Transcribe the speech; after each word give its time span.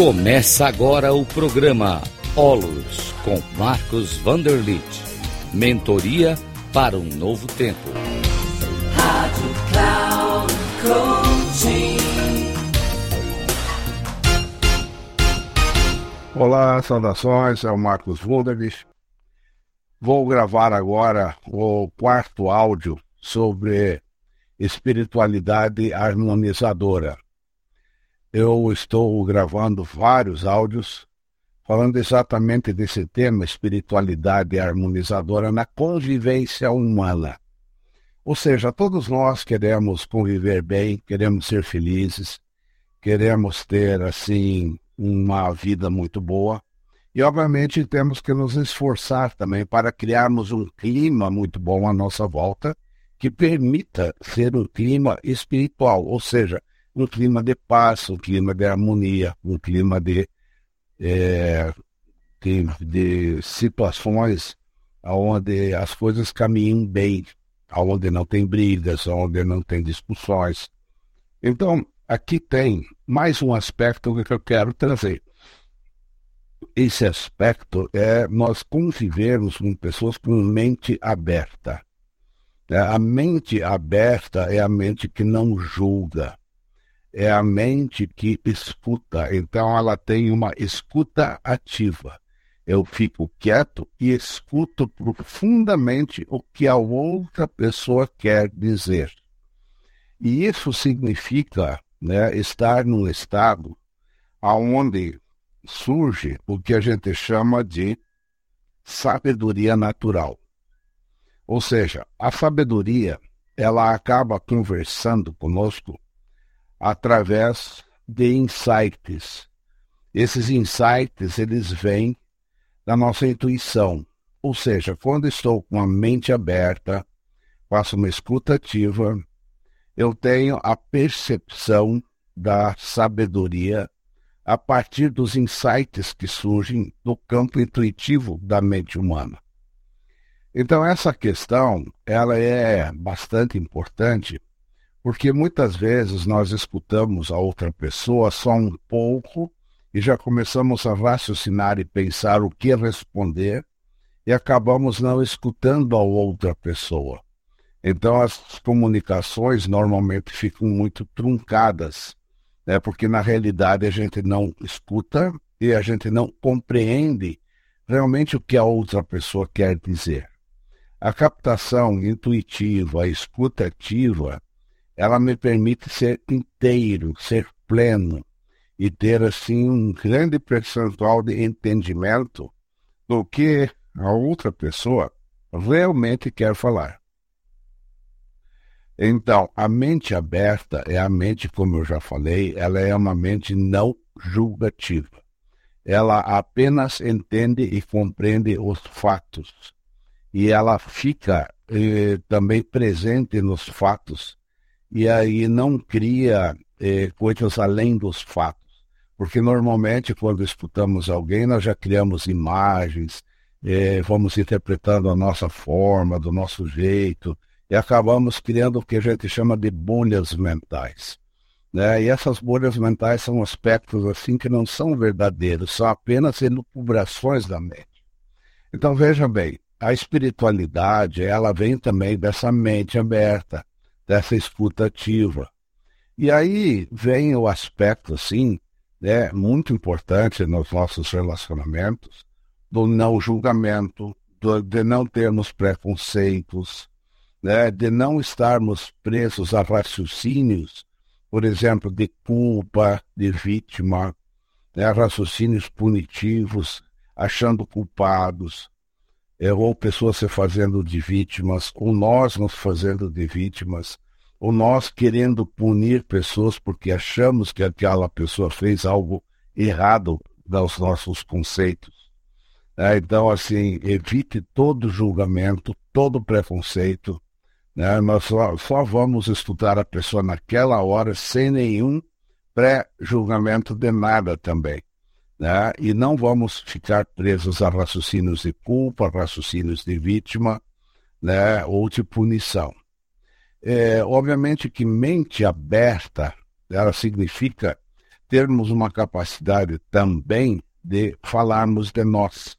Começa 0.00 0.66
agora 0.66 1.12
o 1.12 1.26
programa 1.26 2.00
Olos 2.34 3.12
com 3.22 3.38
Marcos 3.58 4.16
Vanderlit. 4.16 4.82
Mentoria 5.52 6.38
para 6.72 6.96
um 6.96 7.04
novo 7.04 7.46
tempo. 7.48 7.78
Rádio 8.96 9.44
Cloud 9.70 10.54
Coaching. 10.80 11.98
Olá, 16.34 16.80
saudações, 16.80 17.62
é 17.62 17.70
o 17.70 17.76
Marcos 17.76 18.20
Vanderlit. 18.20 18.86
Vou 20.00 20.26
gravar 20.26 20.72
agora 20.72 21.36
o 21.46 21.90
quarto 21.90 22.50
áudio 22.50 22.98
sobre 23.20 24.00
espiritualidade 24.58 25.92
harmonizadora. 25.92 27.18
Eu 28.32 28.70
estou 28.72 29.24
gravando 29.24 29.82
vários 29.82 30.46
áudios 30.46 31.04
falando 31.66 31.96
exatamente 31.96 32.72
desse 32.72 33.04
tema, 33.04 33.44
espiritualidade 33.44 34.56
harmonizadora 34.56 35.50
na 35.50 35.66
convivência 35.66 36.70
humana. 36.70 37.36
Ou 38.24 38.36
seja, 38.36 38.70
todos 38.70 39.08
nós 39.08 39.42
queremos 39.42 40.06
conviver 40.06 40.62
bem, 40.62 41.02
queremos 41.04 41.46
ser 41.46 41.64
felizes, 41.64 42.38
queremos 43.02 43.66
ter, 43.66 44.00
assim, 44.00 44.78
uma 44.96 45.50
vida 45.52 45.90
muito 45.90 46.20
boa. 46.20 46.62
E, 47.12 47.22
obviamente, 47.22 47.84
temos 47.84 48.20
que 48.20 48.32
nos 48.32 48.54
esforçar 48.54 49.34
também 49.34 49.66
para 49.66 49.90
criarmos 49.90 50.52
um 50.52 50.66
clima 50.76 51.32
muito 51.32 51.58
bom 51.58 51.88
à 51.88 51.92
nossa 51.92 52.28
volta, 52.28 52.76
que 53.18 53.28
permita 53.28 54.14
ser 54.22 54.54
um 54.54 54.64
clima 54.64 55.18
espiritual, 55.24 56.04
ou 56.04 56.20
seja, 56.20 56.62
um 56.94 57.06
clima 57.06 57.42
de 57.42 57.54
paz, 57.54 58.08
um 58.10 58.16
clima 58.16 58.54
de 58.54 58.64
harmonia, 58.64 59.36
um 59.44 59.58
clima 59.58 60.00
de 60.00 60.28
é, 60.98 61.72
de, 62.40 62.64
de 62.80 63.42
situações 63.42 64.56
onde 65.02 65.74
as 65.74 65.94
coisas 65.94 66.32
caminham 66.32 66.86
bem, 66.86 67.24
onde 67.74 68.10
não 68.10 68.24
tem 68.24 68.46
brigas, 68.46 69.06
onde 69.06 69.42
não 69.44 69.62
tem 69.62 69.82
discussões. 69.82 70.68
Então, 71.42 71.84
aqui 72.06 72.38
tem 72.38 72.84
mais 73.06 73.40
um 73.40 73.54
aspecto 73.54 74.22
que 74.22 74.32
eu 74.32 74.40
quero 74.40 74.74
trazer. 74.74 75.22
Esse 76.76 77.06
aspecto 77.06 77.88
é 77.92 78.28
nós 78.28 78.62
convivermos 78.62 79.56
com 79.56 79.74
pessoas 79.74 80.18
com 80.18 80.32
mente 80.32 80.98
aberta. 81.00 81.80
A 82.70 82.98
mente 82.98 83.62
aberta 83.62 84.42
é 84.52 84.60
a 84.60 84.68
mente 84.68 85.08
que 85.08 85.24
não 85.24 85.58
julga 85.58 86.38
é 87.12 87.30
a 87.30 87.42
mente 87.42 88.06
que 88.06 88.40
escuta, 88.44 89.34
então 89.34 89.76
ela 89.76 89.96
tem 89.96 90.30
uma 90.30 90.52
escuta 90.56 91.40
ativa. 91.42 92.18
Eu 92.66 92.84
fico 92.84 93.30
quieto 93.38 93.88
e 93.98 94.10
escuto 94.10 94.86
profundamente 94.86 96.24
o 96.28 96.40
que 96.40 96.68
a 96.68 96.76
outra 96.76 97.48
pessoa 97.48 98.08
quer 98.18 98.48
dizer. 98.48 99.12
E 100.20 100.44
isso 100.44 100.72
significa 100.72 101.80
né, 102.00 102.36
estar 102.36 102.84
num 102.84 103.08
estado 103.08 103.76
aonde 104.40 105.20
surge 105.64 106.38
o 106.46 106.58
que 106.60 106.74
a 106.74 106.80
gente 106.80 107.12
chama 107.14 107.64
de 107.64 107.98
sabedoria 108.84 109.76
natural. 109.76 110.38
Ou 111.46 111.60
seja, 111.60 112.06
a 112.18 112.30
sabedoria 112.30 113.18
ela 113.56 113.92
acaba 113.92 114.38
conversando 114.38 115.32
conosco 115.34 115.98
através 116.80 117.84
de 118.08 118.32
insights. 118.32 119.48
Esses 120.12 120.48
insights, 120.48 121.38
eles 121.38 121.70
vêm 121.70 122.16
da 122.84 122.96
nossa 122.96 123.26
intuição. 123.26 124.04
Ou 124.42 124.54
seja, 124.54 124.96
quando 124.96 125.28
estou 125.28 125.62
com 125.62 125.78
a 125.78 125.86
mente 125.86 126.32
aberta, 126.32 127.06
faço 127.68 127.94
uma 127.94 128.08
escuta 128.08 128.54
ativa, 128.54 129.14
eu 129.96 130.14
tenho 130.14 130.58
a 130.62 130.74
percepção 130.74 132.02
da 132.34 132.74
sabedoria 132.78 133.88
a 134.44 134.56
partir 134.56 135.10
dos 135.10 135.36
insights 135.36 136.14
que 136.14 136.26
surgem 136.26 136.92
do 137.04 137.14
campo 137.16 137.60
intuitivo 137.60 138.40
da 138.42 138.60
mente 138.60 138.98
humana. 138.98 139.38
Então 140.52 140.84
essa 140.84 141.12
questão, 141.14 141.84
ela 142.04 142.36
é 142.36 142.90
bastante 142.92 143.58
importante 143.58 144.40
porque 145.02 145.32
muitas 145.32 145.76
vezes 145.76 146.26
nós 146.26 146.50
escutamos 146.50 147.30
a 147.30 147.38
outra 147.38 147.72
pessoa 147.72 148.30
só 148.30 148.52
um 148.52 148.76
pouco 148.86 149.50
e 149.92 150.00
já 150.00 150.16
começamos 150.16 150.84
a 150.86 150.94
raciocinar 150.94 151.78
e 151.78 151.84
pensar 151.84 152.42
o 152.42 152.50
que 152.50 152.74
responder 152.74 153.64
e 154.26 154.32
acabamos 154.32 155.00
não 155.00 155.22
escutando 155.22 155.96
a 155.96 156.02
outra 156.02 156.54
pessoa. 156.54 157.20
Então 157.82 158.20
as 158.20 158.58
comunicações 158.62 159.66
normalmente 159.66 160.30
ficam 160.30 160.68
muito 160.68 161.06
truncadas, 161.14 162.14
né? 162.66 162.78
porque 162.78 163.08
na 163.08 163.22
realidade 163.22 163.86
a 163.86 163.90
gente 163.90 164.20
não 164.22 164.54
escuta 164.62 165.32
e 165.58 165.72
a 165.72 165.80
gente 165.80 166.10
não 166.10 166.32
compreende 166.40 167.40
realmente 167.88 168.36
o 168.36 168.40
que 168.40 168.56
a 168.56 168.64
outra 168.64 169.02
pessoa 169.02 169.48
quer 169.52 169.78
dizer. 169.78 170.28
A 171.00 171.12
captação 171.12 171.98
intuitiva, 172.04 173.04
a 173.04 173.08
escuta 173.08 173.66
ativa, 173.66 174.40
ela 175.00 175.18
me 175.18 175.34
permite 175.34 175.88
ser 175.88 176.20
inteiro, 176.30 177.14
ser 177.18 177.48
pleno 177.66 178.22
e 178.78 178.90
ter 178.90 179.22
assim 179.22 179.70
um 179.70 179.94
grande 179.94 180.38
percentual 180.38 181.22
de 181.22 181.42
entendimento 181.42 182.52
do 183.08 183.24
que 183.24 183.70
a 183.96 184.12
outra 184.12 184.52
pessoa 184.52 185.10
realmente 185.50 186.30
quer 186.30 186.54
falar. 186.54 187.00
Então, 188.98 189.48
a 189.56 189.66
mente 189.66 190.14
aberta 190.14 190.84
é 190.86 190.98
a 190.98 191.08
mente, 191.08 191.48
como 191.48 191.78
eu 191.78 191.84
já 191.86 191.98
falei, 191.98 192.52
ela 192.54 192.78
é 192.78 192.94
uma 192.94 193.14
mente 193.14 193.54
não 193.54 193.96
julgativa. 194.22 195.24
Ela 195.82 196.20
apenas 196.20 197.00
entende 197.00 197.62
e 197.62 197.80
compreende 197.80 198.58
os 198.58 198.80
fatos. 198.80 199.72
E 200.30 200.50
ela 200.50 200.78
fica 200.78 201.50
eh, 201.68 202.18
também 202.28 202.62
presente 202.62 203.40
nos 203.40 203.62
fatos 203.66 204.38
e 204.90 205.08
aí 205.08 205.46
não 205.46 205.78
cria 205.78 206.56
eh, 206.80 207.10
coisas 207.16 207.58
além 207.58 207.96
dos 207.96 208.22
fatos. 208.22 208.60
Porque 209.16 209.40
normalmente, 209.40 210.14
quando 210.14 210.42
escutamos 210.42 211.10
alguém, 211.10 211.46
nós 211.46 211.62
já 211.62 211.74
criamos 211.74 212.26
imagens, 212.26 213.22
eh, 213.64 214.00
vamos 214.02 214.38
interpretando 214.38 215.10
a 215.10 215.16
nossa 215.16 215.48
forma, 215.48 216.18
do 216.18 216.32
nosso 216.32 216.66
jeito, 216.66 217.36
e 217.68 217.76
acabamos 217.76 218.40
criando 218.40 218.78
o 218.78 218.84
que 218.84 218.96
a 218.96 219.00
gente 219.00 219.28
chama 219.28 219.56
de 219.56 219.70
bolhas 219.70 220.34
mentais. 220.34 221.18
Né? 221.72 222.02
E 222.02 222.08
essas 222.08 222.40
bolhas 222.40 222.76
mentais 222.76 223.22
são 223.22 223.42
aspectos 223.42 224.04
assim 224.06 224.36
que 224.36 224.48
não 224.48 224.66
são 224.66 224.96
verdadeiros, 224.96 225.70
são 225.70 225.86
apenas 225.86 226.42
elucubrações 226.42 227.46
da 227.46 227.60
mente. 227.60 227.86
Então 228.74 228.94
veja 228.94 229.28
bem, 229.28 229.58
a 229.78 229.92
espiritualidade 229.92 231.22
ela 231.22 231.52
vem 231.52 231.78
também 231.78 232.18
dessa 232.18 232.50
mente 232.50 232.98
aberta, 232.98 233.64
dessa 234.10 234.34
escuta 234.34 234.86
ativa. 234.86 235.48
E 236.18 236.32
aí 236.32 236.88
vem 236.90 237.36
o 237.36 237.46
aspecto, 237.46 238.14
assim, 238.14 238.58
né, 239.00 239.30
muito 239.30 239.72
importante 239.72 240.44
nos 240.46 240.72
nossos 240.72 241.12
relacionamentos, 241.12 242.26
do 242.68 242.88
não 242.88 243.20
julgamento, 243.20 244.12
do, 244.40 244.60
de 244.62 244.82
não 244.82 245.06
termos 245.06 245.52
preconceitos, 245.52 246.90
né, 247.40 247.70
de 247.70 247.88
não 247.88 248.18
estarmos 248.20 248.92
presos 249.00 249.54
a 249.54 249.62
raciocínios, 249.62 250.84
por 251.30 251.44
exemplo, 251.44 251.88
de 251.88 252.08
culpa, 252.26 253.00
de 253.16 253.30
vítima, 253.30 254.12
né, 254.74 254.90
raciocínios 254.90 255.68
punitivos, 255.68 256.82
achando 257.14 257.64
culpados, 257.64 258.68
é, 259.40 259.50
ou 259.52 259.74
pessoas 259.74 260.18
se 260.18 260.28
fazendo 260.28 260.84
de 260.84 261.00
vítimas, 261.00 261.72
ou 261.74 261.94
nós 261.94 262.36
nos 262.36 262.52
fazendo 262.52 263.10
de 263.10 263.26
vítimas, 263.26 263.98
ou 264.40 264.50
nós 264.50 264.88
querendo 264.88 265.44
punir 265.44 266.02
pessoas 266.02 266.58
porque 266.58 266.90
achamos 266.90 267.52
que 267.52 267.62
aquela 267.62 268.08
pessoa 268.08 268.50
fez 268.50 268.86
algo 268.86 269.22
errado 269.54 270.18
dos 270.44 270.78
nossos 270.78 271.22
conceitos. 271.22 272.10
É, 272.76 272.96
então, 272.96 273.28
assim, 273.28 273.78
evite 273.82 274.40
todo 274.54 274.88
julgamento, 274.88 275.76
todo 275.92 276.24
preconceito. 276.24 277.20
Né? 277.76 278.00
Nós 278.00 278.24
só, 278.24 278.56
só 278.56 278.82
vamos 278.82 279.26
estudar 279.26 279.78
a 279.78 279.84
pessoa 279.84 280.22
naquela 280.22 280.82
hora 280.82 281.14
sem 281.14 281.50
nenhum 281.50 282.00
pré-julgamento 282.54 283.74
de 283.74 283.92
nada 283.92 284.36
também 284.36 284.82
né? 285.40 285.72
e 285.78 285.94
não 285.94 286.16
vamos 286.16 286.60
ficar 286.60 287.06
presos 287.06 287.62
a 287.62 287.70
raciocínios 287.70 288.42
de 288.42 288.52
culpa, 288.52 289.08
raciocínios 289.08 289.82
de 289.82 289.98
vítima 289.98 290.60
né? 291.20 291.64
ou 291.64 291.88
de 291.88 292.04
punição. 292.04 292.74
É, 293.62 294.02
obviamente 294.04 294.70
que 294.70 294.84
mente 294.84 295.44
aberta, 295.44 296.34
ela 296.70 296.92
significa 296.92 297.78
termos 298.28 298.70
uma 298.70 298.90
capacidade 298.90 299.78
também 299.90 300.62
de 300.82 301.16
falarmos 301.22 301.92
de 301.92 302.04
nós, 302.04 302.56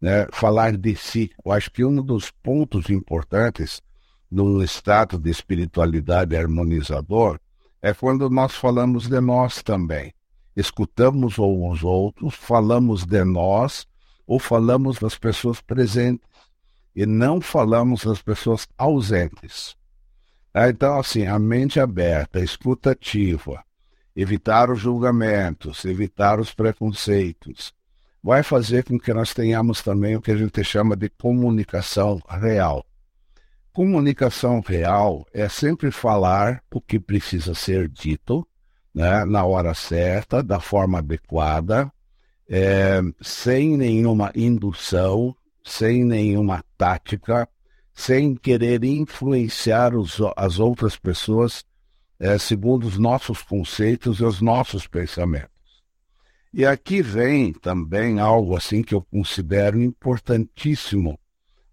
né? 0.00 0.26
falar 0.32 0.76
de 0.76 0.94
si. 0.94 1.30
Eu 1.44 1.50
acho 1.50 1.70
que 1.70 1.84
um 1.84 2.02
dos 2.02 2.30
pontos 2.30 2.88
importantes 2.90 3.82
num 4.30 4.62
estado 4.62 5.18
de 5.18 5.30
espiritualidade 5.30 6.36
harmonizador 6.36 7.40
é 7.80 7.94
quando 7.94 8.28
nós 8.28 8.54
falamos 8.54 9.08
de 9.08 9.20
nós 9.20 9.62
também. 9.62 10.12
Escutamos 10.54 11.38
uns 11.38 11.82
outros, 11.82 12.34
falamos 12.34 13.04
de 13.04 13.24
nós 13.24 13.86
ou 14.26 14.38
falamos 14.38 14.98
das 14.98 15.16
pessoas 15.16 15.60
presentes 15.60 16.28
e 16.94 17.06
não 17.06 17.40
falamos 17.40 18.04
das 18.04 18.20
pessoas 18.20 18.66
ausentes. 18.76 19.77
Ah, 20.60 20.70
então, 20.70 20.98
assim, 20.98 21.24
a 21.24 21.38
mente 21.38 21.78
aberta, 21.78 22.40
escutativa, 22.40 23.62
evitar 24.16 24.72
os 24.72 24.80
julgamentos, 24.80 25.84
evitar 25.84 26.40
os 26.40 26.52
preconceitos, 26.52 27.72
vai 28.20 28.42
fazer 28.42 28.82
com 28.82 28.98
que 28.98 29.14
nós 29.14 29.32
tenhamos 29.32 29.82
também 29.82 30.16
o 30.16 30.20
que 30.20 30.32
a 30.32 30.36
gente 30.36 30.64
chama 30.64 30.96
de 30.96 31.10
comunicação 31.10 32.20
real. 32.28 32.84
Comunicação 33.72 34.58
real 34.58 35.24
é 35.32 35.48
sempre 35.48 35.92
falar 35.92 36.60
o 36.74 36.80
que 36.80 36.98
precisa 36.98 37.54
ser 37.54 37.88
dito, 37.88 38.44
né, 38.92 39.24
na 39.24 39.44
hora 39.44 39.72
certa, 39.74 40.42
da 40.42 40.58
forma 40.58 40.98
adequada, 40.98 41.88
é, 42.50 43.00
sem 43.20 43.76
nenhuma 43.76 44.32
indução, 44.34 45.36
sem 45.62 46.04
nenhuma 46.04 46.64
tática, 46.76 47.48
sem 47.98 48.36
querer 48.36 48.84
influenciar 48.84 49.92
os, 49.92 50.18
as 50.36 50.60
outras 50.60 50.96
pessoas 50.96 51.64
é, 52.16 52.38
segundo 52.38 52.86
os 52.86 52.96
nossos 52.96 53.42
conceitos 53.42 54.20
e 54.20 54.24
os 54.24 54.40
nossos 54.40 54.86
pensamentos. 54.86 55.50
E 56.54 56.64
aqui 56.64 57.02
vem 57.02 57.52
também 57.52 58.20
algo 58.20 58.56
assim 58.56 58.84
que 58.84 58.94
eu 58.94 59.02
considero 59.02 59.82
importantíssimo, 59.82 61.18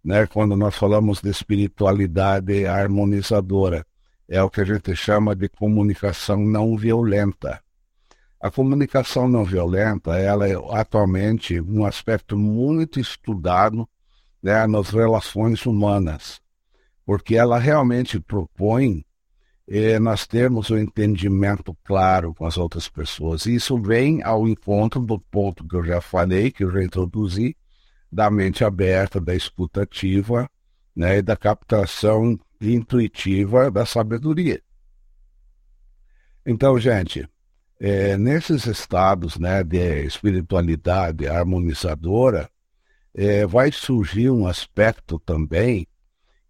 né, 0.03 0.25
quando 0.25 0.57
nós 0.57 0.75
falamos 0.75 1.21
de 1.21 1.29
espiritualidade 1.29 2.65
harmonizadora. 2.65 3.85
É 4.27 4.41
o 4.41 4.49
que 4.49 4.61
a 4.61 4.65
gente 4.65 4.95
chama 4.95 5.35
de 5.35 5.47
comunicação 5.47 6.43
não 6.43 6.75
violenta. 6.75 7.61
A 8.41 8.49
comunicação 8.49 9.29
não 9.29 9.45
violenta, 9.45 10.17
ela 10.17 10.49
é 10.49 10.55
atualmente 10.71 11.61
um 11.61 11.85
aspecto 11.85 12.35
muito 12.35 12.99
estudado 12.99 13.87
né, 14.45 14.67
nas 14.67 14.91
relações 14.91 15.65
humanas, 15.65 16.39
porque 17.03 17.35
ela 17.35 17.57
realmente 17.57 18.19
propõe 18.19 19.03
eh, 19.67 19.97
nós 19.97 20.27
termos 20.27 20.69
um 20.69 20.77
entendimento 20.77 21.75
claro 21.83 22.31
com 22.31 22.45
as 22.45 22.55
outras 22.55 22.87
pessoas. 22.87 23.47
E 23.47 23.55
isso 23.55 23.81
vem 23.81 24.21
ao 24.21 24.47
encontro 24.47 25.01
do 25.01 25.19
ponto 25.19 25.67
que 25.67 25.75
eu 25.75 25.83
já 25.83 25.99
falei, 25.99 26.51
que 26.51 26.63
eu 26.63 26.69
já 26.69 26.83
introduzi, 26.83 27.57
da 28.11 28.29
mente 28.29 28.63
aberta, 28.63 29.19
da 29.19 29.33
escutativa 29.33 30.47
né, 30.95 31.17
e 31.17 31.21
da 31.23 31.35
captação 31.35 32.39
intuitiva 32.61 33.71
da 33.71 33.83
sabedoria. 33.83 34.61
Então, 36.45 36.79
gente, 36.79 37.27
é, 37.79 38.15
nesses 38.15 38.67
estados 38.67 39.39
né, 39.39 39.63
de 39.63 40.05
espiritualidade 40.05 41.27
harmonizadora, 41.27 42.47
é, 43.15 43.45
vai 43.47 43.71
surgir 43.71 44.29
um 44.29 44.45
aspecto 44.45 45.17
também 45.19 45.87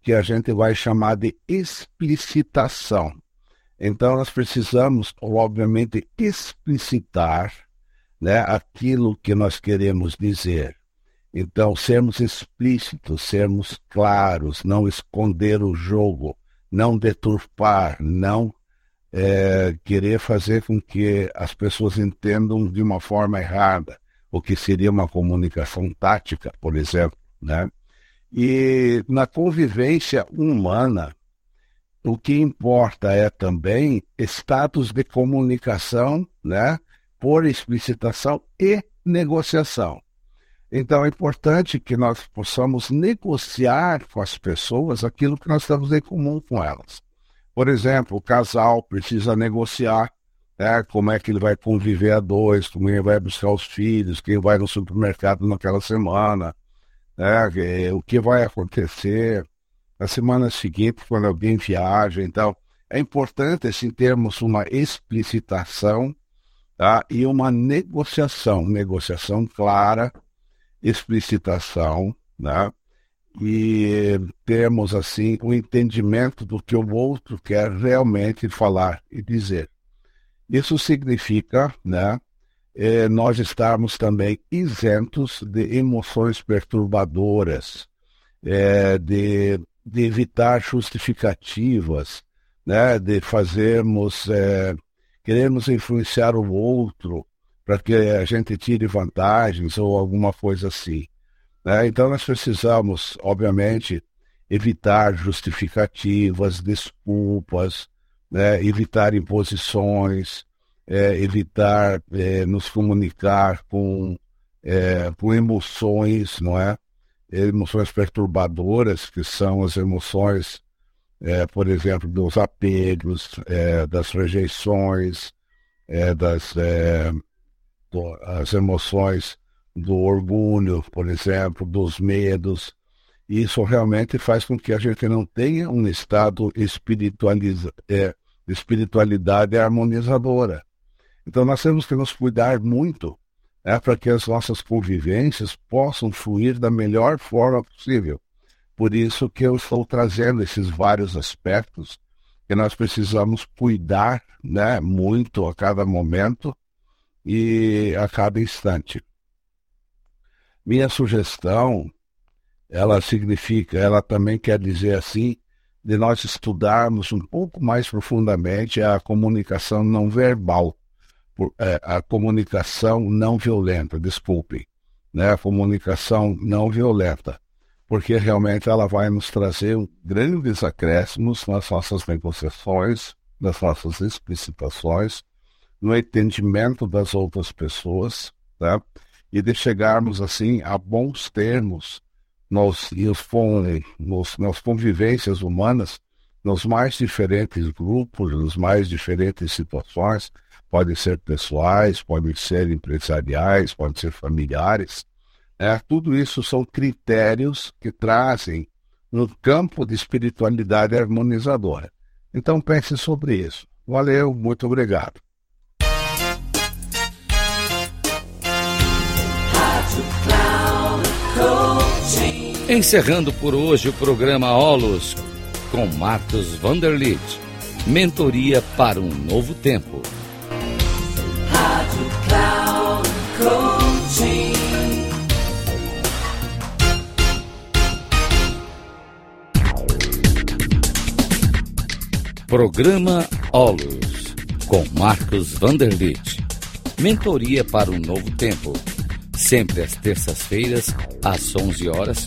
que 0.02 0.12
a 0.12 0.20
gente 0.20 0.52
vai 0.52 0.74
chamar 0.74 1.14
de 1.16 1.36
explicitação. 1.46 3.12
Então, 3.78 4.16
nós 4.16 4.30
precisamos, 4.30 5.14
obviamente, 5.20 6.08
explicitar 6.18 7.52
né, 8.20 8.38
aquilo 8.40 9.16
que 9.16 9.34
nós 9.34 9.60
queremos 9.60 10.16
dizer. 10.18 10.76
Então, 11.32 11.76
sermos 11.76 12.18
explícitos, 12.20 13.22
sermos 13.22 13.78
claros, 13.88 14.64
não 14.64 14.88
esconder 14.88 15.62
o 15.62 15.74
jogo, 15.74 16.36
não 16.70 16.96
deturpar, 16.96 17.98
não 18.00 18.54
é, 19.12 19.76
querer 19.84 20.18
fazer 20.18 20.62
com 20.62 20.80
que 20.80 21.30
as 21.34 21.54
pessoas 21.54 21.98
entendam 21.98 22.66
de 22.70 22.82
uma 22.82 23.00
forma 23.00 23.38
errada, 23.38 23.98
o 24.36 24.42
que 24.42 24.54
seria 24.54 24.90
uma 24.90 25.08
comunicação 25.08 25.92
tática, 25.98 26.52
por 26.60 26.76
exemplo, 26.76 27.18
né? 27.40 27.70
E 28.32 29.02
na 29.08 29.26
convivência 29.26 30.26
humana, 30.30 31.14
o 32.04 32.18
que 32.18 32.38
importa 32.38 33.12
é 33.12 33.30
também 33.30 34.02
status 34.18 34.92
de 34.92 35.02
comunicação, 35.04 36.26
né, 36.44 36.78
por 37.18 37.46
explicitação 37.46 38.42
e 38.60 38.82
negociação. 39.04 40.00
Então 40.70 41.04
é 41.04 41.08
importante 41.08 41.80
que 41.80 41.96
nós 41.96 42.26
possamos 42.26 42.90
negociar 42.90 44.06
com 44.12 44.20
as 44.20 44.36
pessoas 44.36 45.02
aquilo 45.02 45.38
que 45.38 45.48
nós 45.48 45.66
temos 45.66 45.90
em 45.92 46.00
comum 46.00 46.40
com 46.40 46.62
elas. 46.62 47.00
Por 47.54 47.68
exemplo, 47.68 48.16
o 48.16 48.20
casal 48.20 48.82
precisa 48.82 49.34
negociar 49.34 50.12
né, 50.58 50.82
como 50.84 51.10
é 51.10 51.18
que 51.18 51.30
ele 51.30 51.38
vai 51.38 51.56
conviver 51.56 52.12
a 52.12 52.20
dois, 52.20 52.68
como 52.68 52.88
ele 52.88 53.02
vai 53.02 53.20
buscar 53.20 53.50
os 53.50 53.64
filhos, 53.64 54.20
quem 54.20 54.38
vai 54.40 54.58
no 54.58 54.66
supermercado 54.66 55.46
naquela 55.46 55.80
semana, 55.80 56.54
né, 57.16 57.92
o 57.92 58.02
que 58.02 58.18
vai 58.20 58.44
acontecer 58.44 59.46
na 59.98 60.06
semana 60.06 60.50
seguinte, 60.50 61.04
quando 61.08 61.26
alguém 61.26 61.56
viaja. 61.56 62.22
Então, 62.22 62.54
é 62.88 62.98
importante, 62.98 63.66
assim, 63.66 63.90
termos 63.90 64.42
uma 64.42 64.64
explicitação 64.70 66.14
tá, 66.76 67.04
e 67.10 67.26
uma 67.26 67.50
negociação, 67.50 68.66
negociação 68.66 69.46
clara, 69.46 70.12
explicitação, 70.82 72.14
né, 72.38 72.70
e 73.40 74.18
termos, 74.44 74.94
assim, 74.94 75.38
o 75.42 75.48
um 75.48 75.54
entendimento 75.54 76.44
do 76.44 76.62
que 76.62 76.76
o 76.76 76.94
outro 76.94 77.38
quer 77.42 77.70
realmente 77.70 78.48
falar 78.48 79.02
e 79.10 79.22
dizer. 79.22 79.70
Isso 80.48 80.78
significa, 80.78 81.74
né, 81.84 82.20
eh, 82.74 83.08
nós 83.08 83.38
estarmos 83.38 83.96
também 83.96 84.38
isentos 84.50 85.42
de 85.42 85.76
emoções 85.76 86.42
perturbadoras, 86.42 87.88
eh, 88.44 88.98
de, 88.98 89.58
de, 89.84 90.04
evitar 90.04 90.60
justificativas, 90.60 92.22
né, 92.64 92.98
de 92.98 93.20
fazermos, 93.20 94.28
eh, 94.28 94.76
queremos 95.24 95.68
influenciar 95.68 96.36
o 96.36 96.52
outro 96.52 97.26
para 97.64 97.78
que 97.78 97.94
a 97.94 98.24
gente 98.24 98.56
tire 98.56 98.86
vantagens 98.86 99.76
ou 99.78 99.98
alguma 99.98 100.32
coisa 100.32 100.68
assim. 100.68 101.06
Né? 101.64 101.88
Então 101.88 102.08
nós 102.08 102.24
precisamos, 102.24 103.18
obviamente, 103.20 104.02
evitar 104.48 105.14
justificativas, 105.14 106.60
desculpas, 106.60 107.88
né? 108.36 108.62
evitar 108.62 109.14
imposições, 109.14 110.44
é, 110.86 111.18
evitar 111.18 112.02
é, 112.12 112.44
nos 112.44 112.68
comunicar 112.68 113.62
com, 113.64 114.14
é, 114.62 115.10
com 115.18 115.32
emoções, 115.32 116.38
não 116.40 116.60
é? 116.60 116.76
Emoções 117.32 117.90
perturbadoras, 117.90 119.08
que 119.08 119.24
são 119.24 119.62
as 119.64 119.76
emoções, 119.76 120.60
é, 121.20 121.46
por 121.46 121.66
exemplo, 121.66 122.08
dos 122.08 122.36
apegos, 122.36 123.30
é, 123.46 123.86
das 123.86 124.10
rejeições, 124.10 125.32
é, 125.88 126.14
das 126.14 126.54
do, 127.90 128.14
as 128.22 128.52
emoções 128.52 129.38
do 129.74 129.94
orgulho, 129.96 130.82
por 130.92 131.08
exemplo, 131.08 131.66
dos 131.66 131.98
medos. 131.98 132.74
Isso 133.28 133.62
realmente 133.64 134.18
faz 134.18 134.44
com 134.44 134.58
que 134.58 134.72
a 134.72 134.78
gente 134.78 135.08
não 135.08 135.24
tenha 135.24 135.68
um 135.70 135.88
estado 135.88 136.52
espiritualiza, 136.54 137.72
é, 137.88 138.14
de 138.46 138.52
espiritualidade 138.52 139.58
harmonizadora. 139.58 140.62
Então 141.26 141.44
nós 141.44 141.62
temos 141.62 141.84
que 141.86 141.94
nos 141.94 142.12
cuidar 142.12 142.60
muito 142.60 143.18
né, 143.64 143.80
para 143.80 143.96
que 143.96 144.08
as 144.08 144.26
nossas 144.26 144.62
convivências 144.62 145.56
possam 145.68 146.12
fluir 146.12 146.58
da 146.58 146.70
melhor 146.70 147.18
forma 147.18 147.64
possível. 147.64 148.20
Por 148.76 148.94
isso 148.94 149.28
que 149.28 149.44
eu 149.44 149.56
estou 149.56 149.84
trazendo 149.84 150.42
esses 150.42 150.68
vários 150.68 151.16
aspectos 151.16 151.98
que 152.46 152.54
nós 152.54 152.74
precisamos 152.74 153.44
cuidar 153.58 154.22
né, 154.42 154.78
muito 154.78 155.46
a 155.46 155.54
cada 155.54 155.84
momento 155.84 156.56
e 157.24 157.94
a 157.98 158.08
cada 158.08 158.40
instante. 158.40 159.02
Minha 160.64 160.88
sugestão, 160.88 161.90
ela 162.70 163.00
significa, 163.00 163.78
ela 163.78 164.00
também 164.00 164.38
quer 164.38 164.58
dizer 164.60 164.96
assim, 164.96 165.36
de 165.86 165.96
nós 165.96 166.24
estudarmos 166.24 167.12
um 167.12 167.20
pouco 167.20 167.62
mais 167.62 167.88
profundamente 167.88 168.82
a 168.82 168.98
comunicação 168.98 169.84
não 169.84 170.10
verbal 170.10 170.76
é, 171.60 171.78
a 171.82 172.02
comunicação 172.02 172.98
não 172.98 173.38
violenta, 173.38 174.00
desculpem, 174.00 174.66
né? 175.12 175.32
a 175.32 175.38
comunicação 175.38 176.36
não 176.40 176.70
violenta, 176.70 177.38
porque 177.86 178.16
realmente 178.16 178.68
ela 178.68 178.88
vai 178.88 179.10
nos 179.10 179.30
trazer 179.30 179.76
grandes 180.04 180.64
acréscimos 180.64 181.46
nas 181.46 181.70
nossas 181.70 182.06
negociações, 182.06 183.14
nas 183.38 183.60
nossas 183.60 184.00
explicitações, 184.00 185.22
no 185.80 185.94
entendimento 185.94 186.86
das 186.86 187.14
outras 187.14 187.52
pessoas, 187.52 188.32
tá? 188.58 188.82
e 189.30 189.42
de 189.42 189.54
chegarmos 189.54 190.20
assim 190.22 190.62
a 190.62 190.78
bons 190.78 191.30
termos 191.30 192.02
nos, 192.50 192.90
nos, 193.98 194.38
nas 194.38 194.60
convivências 194.60 195.42
humanas, 195.42 196.00
nos 196.44 196.64
mais 196.64 196.94
diferentes 196.94 197.68
grupos, 197.70 198.32
nas 198.32 198.56
mais 198.56 198.88
diferentes 198.88 199.52
situações, 199.52 200.30
podem 200.70 200.94
ser 200.94 201.18
pessoais, 201.18 202.02
podem 202.02 202.34
ser 202.34 202.70
empresariais, 202.70 203.74
podem 203.74 204.00
ser 204.00 204.12
familiares. 204.12 205.04
É, 205.58 205.78
tudo 205.88 206.14
isso 206.16 206.42
são 206.42 206.64
critérios 206.64 207.72
que 207.80 207.90
trazem 207.90 208.68
no 209.10 209.28
campo 209.38 209.86
de 209.86 209.94
espiritualidade 209.94 210.96
harmonizadora. 210.96 211.90
Então 212.32 212.60
pense 212.60 212.96
sobre 212.96 213.36
isso. 213.36 213.66
Valeu, 213.86 214.34
muito 214.34 214.66
obrigado. 214.66 215.25
Encerrando 222.68 223.32
por 223.34 223.54
hoje 223.54 223.88
o 223.88 223.92
programa 223.92 224.52
Olos 224.52 225.14
com 225.70 225.86
Marcos 225.86 226.56
Vanderlit. 226.56 227.20
Mentoria 227.86 228.60
para 228.76 229.00
um 229.00 229.08
novo 229.08 229.54
tempo. 229.54 230.02
Rádio 231.48 232.10
Cloud. 232.26 233.08
Programa 242.48 243.28
Olos 243.52 244.34
com 244.66 244.84
Marcos 244.98 245.52
Vanderlit. 245.52 246.44
Mentoria 246.98 247.62
para 247.62 247.92
um 247.92 248.00
novo 248.00 248.28
tempo. 248.32 248.72
Sempre 249.36 249.82
às 249.82 249.92
terças-feiras, 249.94 250.92
às 251.22 251.54
11 251.54 251.88
horas 251.90 252.26